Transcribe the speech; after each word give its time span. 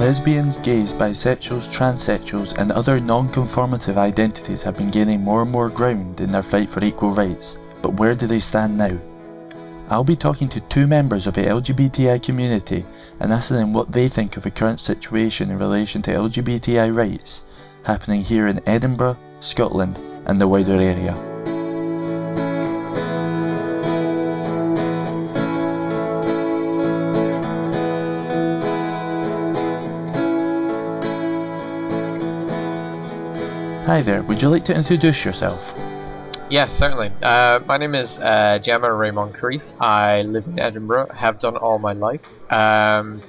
lesbians, 0.00 0.56
gays, 0.56 0.94
bisexuals, 0.94 1.70
transsexuals, 1.70 2.56
and 2.56 2.72
other 2.72 2.98
non 2.98 3.28
conformative 3.28 3.98
identities 3.98 4.62
have 4.62 4.78
been 4.78 4.90
gaining 4.90 5.20
more 5.20 5.42
and 5.42 5.50
more 5.50 5.68
ground 5.68 6.22
in 6.22 6.32
their 6.32 6.42
fight 6.42 6.70
for 6.70 6.82
equal 6.82 7.10
rights. 7.10 7.58
But 7.82 8.00
where 8.00 8.14
do 8.14 8.26
they 8.26 8.40
stand 8.40 8.78
now? 8.78 8.98
I'll 9.90 10.02
be 10.02 10.16
talking 10.16 10.48
to 10.48 10.60
two 10.60 10.86
members 10.86 11.26
of 11.26 11.34
the 11.34 11.42
LGBTI 11.42 12.22
community 12.22 12.82
and 13.20 13.30
asking 13.30 13.58
them 13.58 13.74
what 13.74 13.92
they 13.92 14.08
think 14.08 14.38
of 14.38 14.42
the 14.42 14.50
current 14.50 14.80
situation 14.80 15.50
in 15.50 15.58
relation 15.58 16.00
to 16.02 16.12
LGBTI 16.12 16.96
rights 16.96 17.44
happening 17.82 18.22
here 18.22 18.46
in 18.46 18.66
Edinburgh, 18.66 19.18
Scotland, 19.40 19.98
and 20.24 20.40
the 20.40 20.48
wider 20.48 20.80
area. 20.80 21.29
Hi 33.90 34.02
there, 34.02 34.22
would 34.22 34.40
you 34.40 34.48
like 34.48 34.64
to 34.66 34.72
introduce 34.72 35.24
yourself? 35.24 35.74
Yes, 36.48 36.72
certainly. 36.72 37.10
Uh, 37.20 37.58
my 37.66 37.76
name 37.76 37.96
is 37.96 38.20
uh, 38.20 38.60
Gemma 38.62 38.94
Raymond 38.94 39.34
Creef. 39.34 39.64
I 39.80 40.22
live 40.22 40.46
in 40.46 40.60
Edinburgh, 40.60 41.08
have 41.12 41.40
done 41.40 41.56
all 41.56 41.80
my 41.80 41.92
life. 41.94 42.24
Um, 42.52 43.20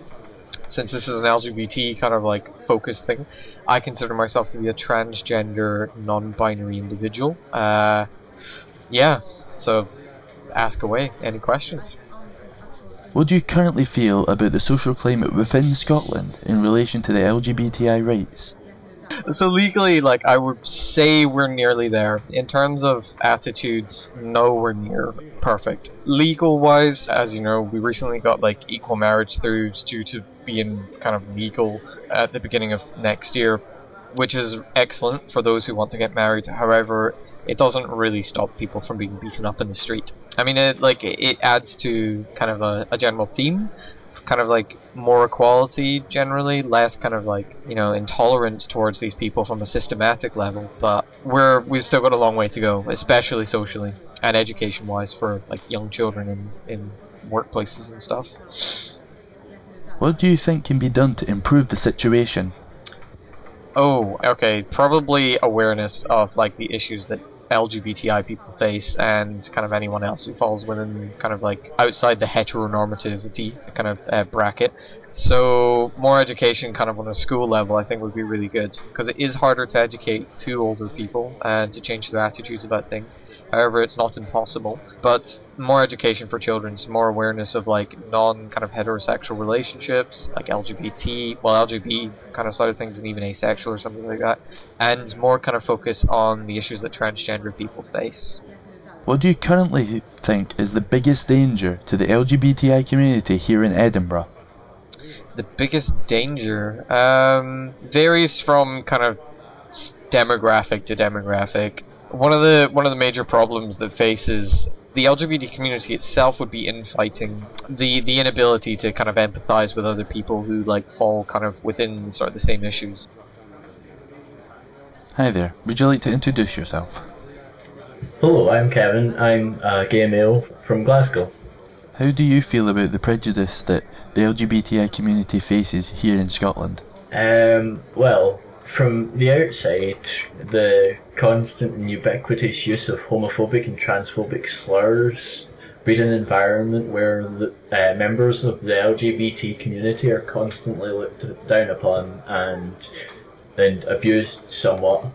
since 0.68 0.92
this 0.92 1.08
is 1.08 1.18
an 1.18 1.26
LGBT 1.26 2.00
kind 2.00 2.14
of 2.14 2.22
like 2.22 2.48
focused 2.68 3.06
thing, 3.06 3.26
I 3.68 3.80
consider 3.80 4.14
myself 4.14 4.52
to 4.52 4.60
be 4.60 4.68
a 4.68 4.74
transgender, 4.76 5.90
non-binary 6.06 6.78
individual. 6.78 7.36
Uh, 7.52 8.06
yeah, 8.92 9.22
so 9.58 9.88
ask 10.54 10.84
away. 10.84 11.12
Any 11.24 11.40
questions? 11.40 11.98
What 13.14 13.30
do 13.30 13.34
you 13.34 13.42
currently 13.42 13.84
feel 13.84 14.28
about 14.28 14.52
the 14.52 14.60
social 14.60 14.94
climate 14.94 15.34
within 15.34 15.74
Scotland 15.74 16.38
in 16.46 16.62
relation 16.62 17.02
to 17.02 17.12
the 17.14 17.22
LGBTI 17.22 18.06
rights? 18.06 18.54
so 19.34 19.48
legally, 19.48 20.02
like 20.02 20.26
I 20.26 20.38
would 20.38 20.66
say 20.66 21.26
we're 21.26 21.48
nearly 21.48 21.90
there. 21.90 22.20
In 22.30 22.48
terms 22.48 22.84
of 22.84 23.06
attitudes, 23.22 24.12
nowhere 24.16 24.74
near 24.74 25.14
perfect. 25.42 25.90
Legal 26.06 26.60
wise, 26.60 27.08
as 27.08 27.34
you 27.34 27.42
know, 27.42 27.62
we 27.62 27.80
recently 27.80 28.20
got 28.20 28.42
like 28.42 28.60
equal 28.68 28.96
marriage 28.96 29.40
through 29.42 29.72
due 29.86 30.04
to 30.06 30.24
being 30.46 30.88
kind 31.00 31.16
of 31.16 31.36
legal 31.36 31.82
at 32.10 32.32
the 32.32 32.40
beginning 32.40 32.74
of 32.74 32.82
next 32.98 33.36
year, 33.36 33.62
which 34.16 34.36
is 34.36 34.58
excellent 34.76 35.32
for 35.32 35.42
those 35.42 35.66
who 35.66 35.76
want 35.76 35.92
to 35.92 35.98
get 35.98 36.14
married. 36.14 36.48
However, 36.48 37.16
it 37.48 37.58
doesn't 37.58 37.90
really 37.90 38.24
stop 38.24 38.56
people 38.58 38.82
from 38.82 38.98
being 38.98 39.18
beaten 39.20 39.46
up 39.46 39.62
in 39.62 39.68
the 39.68 39.76
street. 39.76 40.12
I 40.38 40.44
mean, 40.44 40.58
it 40.58 40.80
like 40.80 41.04
it 41.04 41.40
adds 41.42 41.76
to 41.78 42.26
kind 42.36 42.52
of 42.52 42.62
a, 42.62 42.88
a 42.92 42.98
general 42.98 43.26
theme 43.26 43.70
kind 44.26 44.42
of 44.42 44.48
like 44.48 44.78
more 44.94 45.26
equality 45.26 46.06
generally, 46.10 46.62
less 46.62 46.96
kind 46.98 47.14
of 47.14 47.26
like 47.26 47.48
you 47.66 47.76
know 47.76 47.94
intolerance 47.94 48.68
towards 48.68 49.00
these 49.00 49.16
people 49.16 49.46
from 49.46 49.62
a 49.62 49.66
systematic 49.66 50.36
level. 50.36 50.72
But 50.80 51.06
we're 51.24 51.62
we've 51.62 51.86
still 51.86 52.02
got 52.02 52.14
a 52.14 52.18
long 52.18 52.36
way 52.36 52.48
to 52.50 52.60
go, 52.60 52.86
especially 52.90 53.46
socially 53.46 53.94
and 54.22 54.38
education 54.38 54.88
wise 54.88 55.14
for 55.14 55.42
like 55.50 55.62
young 55.68 55.90
children 55.90 56.30
in 56.30 56.52
in 56.68 56.92
workplaces 57.30 57.90
and 57.90 58.02
stuff. 58.02 58.28
What 60.00 60.18
do 60.18 60.28
you 60.28 60.38
think 60.38 60.66
can 60.66 60.80
be 60.80 60.90
done 60.90 61.16
to 61.16 61.30
improve 61.30 61.68
the 61.68 61.76
situation? 61.76 62.54
Oh, 63.76 64.18
okay. 64.24 64.64
Probably 64.64 65.38
awareness 65.42 66.04
of 66.10 66.36
like 66.36 66.58
the 66.58 66.74
issues 66.74 67.08
that 67.08 67.20
LGBTI 67.52 68.26
people 68.26 68.54
face 68.58 68.96
and 68.98 69.42
kind 69.54 69.66
of 69.66 69.74
anyone 69.74 70.04
else 70.04 70.24
who 70.26 70.34
falls 70.34 70.66
within 70.66 71.14
kind 71.20 71.34
of 71.34 71.42
like 71.42 71.62
outside 71.80 72.20
the 72.20 72.26
heteronormativity 72.26 73.60
kind 73.76 73.88
of 73.88 74.00
uh, 74.12 74.24
bracket. 74.26 74.74
So 75.12 75.94
more 75.98 76.22
education 76.22 76.74
kind 76.74 76.90
of 76.90 76.98
on 76.98 77.08
a 77.10 77.14
school 77.14 77.50
level 77.50 77.76
I 77.76 77.84
think 77.84 78.02
would 78.02 78.14
be 78.14 78.24
really 78.24 78.50
good 78.50 78.72
because 78.94 79.10
it 79.10 79.16
is 79.20 79.36
harder 79.36 79.68
to 79.68 79.78
educate 79.80 80.30
two 80.38 80.62
older 80.62 80.90
people 80.90 81.38
and 81.44 81.74
to 81.74 81.82
change 81.82 82.10
their 82.10 82.26
attitudes 82.26 82.64
about 82.64 82.88
things. 82.90 83.18
However, 83.52 83.82
it's 83.82 83.98
not 83.98 84.18
impossible. 84.18 84.80
But 85.02 85.40
more 85.58 85.84
education 85.84 86.28
for 86.28 86.40
children, 86.40 86.78
more 86.88 87.10
awareness 87.10 87.54
of 87.54 87.68
like 87.68 87.98
non 88.10 88.50
kind 88.50 88.64
of 88.64 88.72
heterosexual 88.72 89.38
relationships, 89.38 90.30
like 90.36 90.48
LGBT, 90.48 91.38
well 91.42 91.68
LGBT 91.68 92.12
kind 92.34 92.48
of 92.48 92.56
side 92.56 92.70
of 92.70 92.78
things, 92.78 92.98
and 92.98 93.08
even 93.08 93.24
asexual 93.24 93.74
or 93.74 93.78
something 93.78 94.08
like 94.08 94.20
that, 94.20 94.40
and 94.80 95.16
more 95.18 95.38
kind 95.38 95.58
of 95.58 95.64
focus 95.64 96.06
on 96.10 96.46
the 96.46 96.58
issues 96.58 96.82
that 96.82 96.94
transgender 96.94 97.56
people 97.56 97.84
face. 97.84 98.42
What 99.04 99.20
do 99.20 99.28
you 99.28 99.36
currently 99.36 100.04
think 100.18 100.54
is 100.60 100.74
the 100.74 100.82
biggest 100.82 101.28
danger 101.28 101.80
to 101.88 101.98
the 101.98 102.06
LGBTI 102.06 102.88
community 102.88 103.36
here 103.38 103.64
in 103.64 103.74
Edinburgh? 103.74 104.28
The 105.36 105.44
biggest 105.44 105.94
danger 106.08 106.86
um, 106.92 107.74
varies 107.82 108.40
from 108.40 108.84
kind 108.84 109.04
of 109.04 109.18
demographic 110.12 110.86
to 110.86 110.96
demographic 110.96 111.82
one 112.12 112.34
of 112.34 112.42
the 112.42 112.70
one 112.72 112.86
of 112.86 112.92
the 112.92 112.98
major 112.98 113.24
problems 113.24 113.78
that 113.78 113.96
faces 113.98 114.70
the 114.94 115.06
LGBT 115.06 115.54
community 115.54 115.94
itself 115.94 116.40
would 116.40 116.52
be 116.52 116.68
infighting, 116.68 117.46
the 117.70 118.02
the 118.02 118.20
inability 118.20 118.76
to 118.78 118.92
kind 118.92 119.10
of 119.10 119.16
empathize 119.16 119.76
with 119.76 119.86
other 119.86 120.04
people 120.04 120.44
who 120.44 120.64
like 120.64 120.90
fall 120.90 121.24
kind 121.26 121.46
of 121.46 121.64
within 121.64 122.12
sort 122.12 122.30
of 122.30 122.34
the 122.34 122.40
same 122.40 122.64
issues. 122.64 123.08
Hi 125.16 125.32
there. 125.32 125.54
Would 125.66 125.80
you 125.80 125.88
like 125.88 126.02
to 126.02 126.12
introduce 126.12 126.58
yourself? 126.58 127.04
Hello, 128.20 128.50
I'm 128.50 128.70
Kevin. 128.70 129.18
I'm 129.18 129.60
a 129.62 129.86
gay 129.86 130.08
male 130.08 130.42
from 130.62 130.84
Glasgow. 130.84 131.32
How 131.96 132.12
do 132.12 132.24
you 132.24 132.42
feel 132.42 132.68
about 132.68 132.92
the 132.92 133.00
prejudice 133.00 133.62
that 133.64 133.84
the 134.14 134.22
LGBTI 134.22 134.92
community 134.92 135.40
faces 135.40 135.90
here 135.90 136.18
in 136.18 136.30
Scotland? 136.30 136.82
Um, 137.12 137.84
well, 137.96 138.40
from 138.72 139.18
the 139.18 139.30
outside, 139.30 140.10
the 140.38 140.98
constant 141.18 141.74
and 141.76 141.92
ubiquitous 141.92 142.66
use 142.66 142.88
of 142.88 143.02
homophobic 143.02 143.66
and 143.66 143.78
transphobic 143.78 144.48
slurs 144.48 145.46
breed 145.84 146.00
an 146.00 146.14
environment 146.14 146.88
where 146.88 147.28
the, 147.28 147.54
uh, 147.72 147.94
members 147.96 148.46
of 148.46 148.62
the 148.62 148.74
LGBT 148.74 149.60
community 149.60 150.10
are 150.10 150.22
constantly 150.22 150.90
looked 150.90 151.26
down 151.48 151.70
upon 151.70 152.24
and 152.28 152.90
and 153.58 153.84
abused 153.86 154.50
somewhat. 154.50 155.06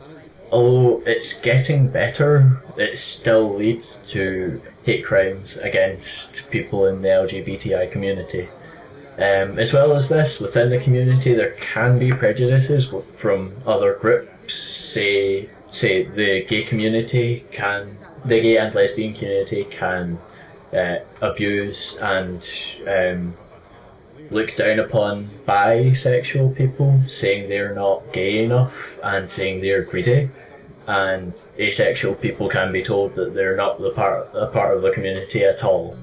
Although 0.52 1.02
it's 1.06 1.40
getting 1.40 1.88
better, 1.88 2.62
it 2.76 2.98
still 2.98 3.56
leads 3.56 3.98
to 4.10 4.60
hate 4.82 5.04
crimes 5.04 5.56
against 5.56 6.50
people 6.50 6.86
in 6.86 7.00
the 7.00 7.08
LGBTI 7.08 7.90
community. 7.90 8.48
Um, 9.18 9.58
as 9.58 9.72
well 9.72 9.94
as 9.96 10.10
this, 10.10 10.40
within 10.40 10.68
the 10.68 10.78
community, 10.78 11.32
there 11.32 11.52
can 11.52 11.98
be 11.98 12.12
prejudices 12.12 12.90
from 13.14 13.56
other 13.66 13.94
groups. 13.94 14.54
Say, 14.54 15.48
say 15.68 16.04
the 16.04 16.44
gay 16.44 16.64
community 16.64 17.46
can, 17.50 17.96
the 18.26 18.40
gay 18.40 18.58
and 18.58 18.74
lesbian 18.74 19.14
community 19.14 19.64
can 19.64 20.18
uh, 20.74 20.98
abuse 21.22 21.96
and 21.96 22.46
um, 22.86 23.34
look 24.30 24.54
down 24.54 24.80
upon 24.80 25.30
bisexual 25.46 26.54
people, 26.54 27.00
saying 27.06 27.48
they're 27.48 27.74
not 27.74 28.12
gay 28.12 28.44
enough 28.44 28.98
and 29.02 29.28
saying 29.28 29.62
they're 29.62 29.82
greedy. 29.82 30.28
And 30.86 31.32
asexual 31.58 32.14
people 32.14 32.48
can 32.48 32.70
be 32.70 32.82
told 32.82 33.14
that 33.16 33.34
they're 33.34 33.56
not 33.56 33.80
the 33.80 33.90
part, 33.90 34.28
a 34.34 34.46
part 34.46 34.76
of 34.76 34.82
the 34.82 34.92
community 34.92 35.44
at 35.44 35.64
all. 35.64 35.96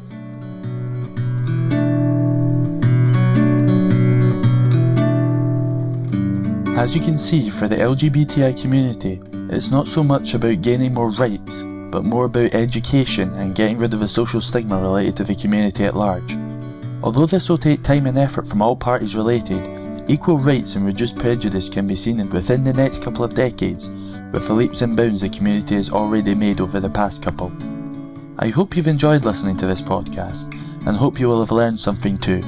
As 6.76 6.96
you 6.96 7.02
can 7.02 7.20
see, 7.20 7.52
for 7.52 7.68
the 7.68 7.76
LGBTI 7.76 8.60
community, 8.60 9.22
it's 9.50 9.70
not 9.70 9.88
so 9.88 10.04
much 10.04 10.34
about 10.34 10.64
gaining 10.64 10.96
more 10.96 11.12
rights, 11.12 11.62
but 11.92 12.04
more 12.04 12.26
about 12.26 12.56
education 12.56 13.32
and 13.36 13.54
getting 13.54 13.78
rid 13.78 13.94
of 13.94 14.00
the 14.00 14.08
social 14.08 14.42
stigma 14.42 14.82
related 14.82 15.16
to 15.18 15.24
the 15.24 15.36
community 15.36 15.84
at 15.84 15.96
large. 15.96 16.36
Although 17.04 17.28
this 17.28 17.48
will 17.48 17.60
take 17.60 17.84
time 17.84 18.08
and 18.08 18.18
effort 18.18 18.48
from 18.48 18.64
all 18.64 18.76
parties 18.76 19.16
related, 19.16 20.10
equal 20.10 20.40
rights 20.40 20.74
and 20.74 20.84
reduced 20.84 21.20
prejudice 21.20 21.70
can 21.70 21.86
be 21.86 21.96
seen 21.96 22.28
within 22.32 22.64
the 22.64 22.74
next 22.74 23.04
couple 23.04 23.24
of 23.24 23.36
decades, 23.36 23.92
with 24.32 24.48
the 24.48 24.54
leaps 24.54 24.82
and 24.82 24.98
bounds 24.98 25.22
the 25.22 25.30
community 25.30 25.76
has 25.76 25.92
already 25.92 26.34
made 26.34 26.60
over 26.60 26.80
the 26.80 26.90
past 26.90 27.22
couple. 27.22 27.52
I 28.40 28.48
hope 28.48 28.76
you've 28.76 28.88
enjoyed 28.88 29.26
listening 29.26 29.58
to 29.58 29.68
this 29.68 29.82
podcast, 29.82 30.52
and 30.88 30.98
hope 30.98 31.20
you 31.20 31.28
will 31.28 31.40
have 31.40 31.52
learned 31.52 31.80
something 31.80 32.18
too. 32.18 32.44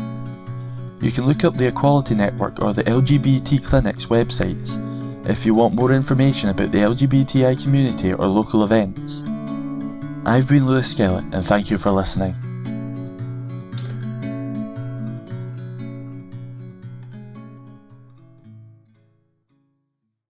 You 1.02 1.12
can 1.12 1.26
look 1.26 1.44
up 1.44 1.56
the 1.56 1.68
Equality 1.68 2.16
Network 2.16 2.62
or 2.62 2.74
the 2.74 2.84
LGBT 2.84 3.62
Clinic's 3.64 4.06
websites 4.06 4.82
if 5.30 5.46
you 5.46 5.54
want 5.54 5.74
more 5.74 5.92
information 5.92 6.50
about 6.50 6.72
the 6.72 6.80
LGBTI 6.80 7.62
community 7.62 8.14
or 8.14 8.28
local 8.28 8.64
events. 8.64 9.24
I've 10.26 10.48
been 10.48 10.66
Lewis 10.66 10.94
Skellett 10.94 11.34
and 11.34 11.46
thank 11.46 11.70
you 11.70 11.78
for 11.78 11.92
listening. 11.92 12.55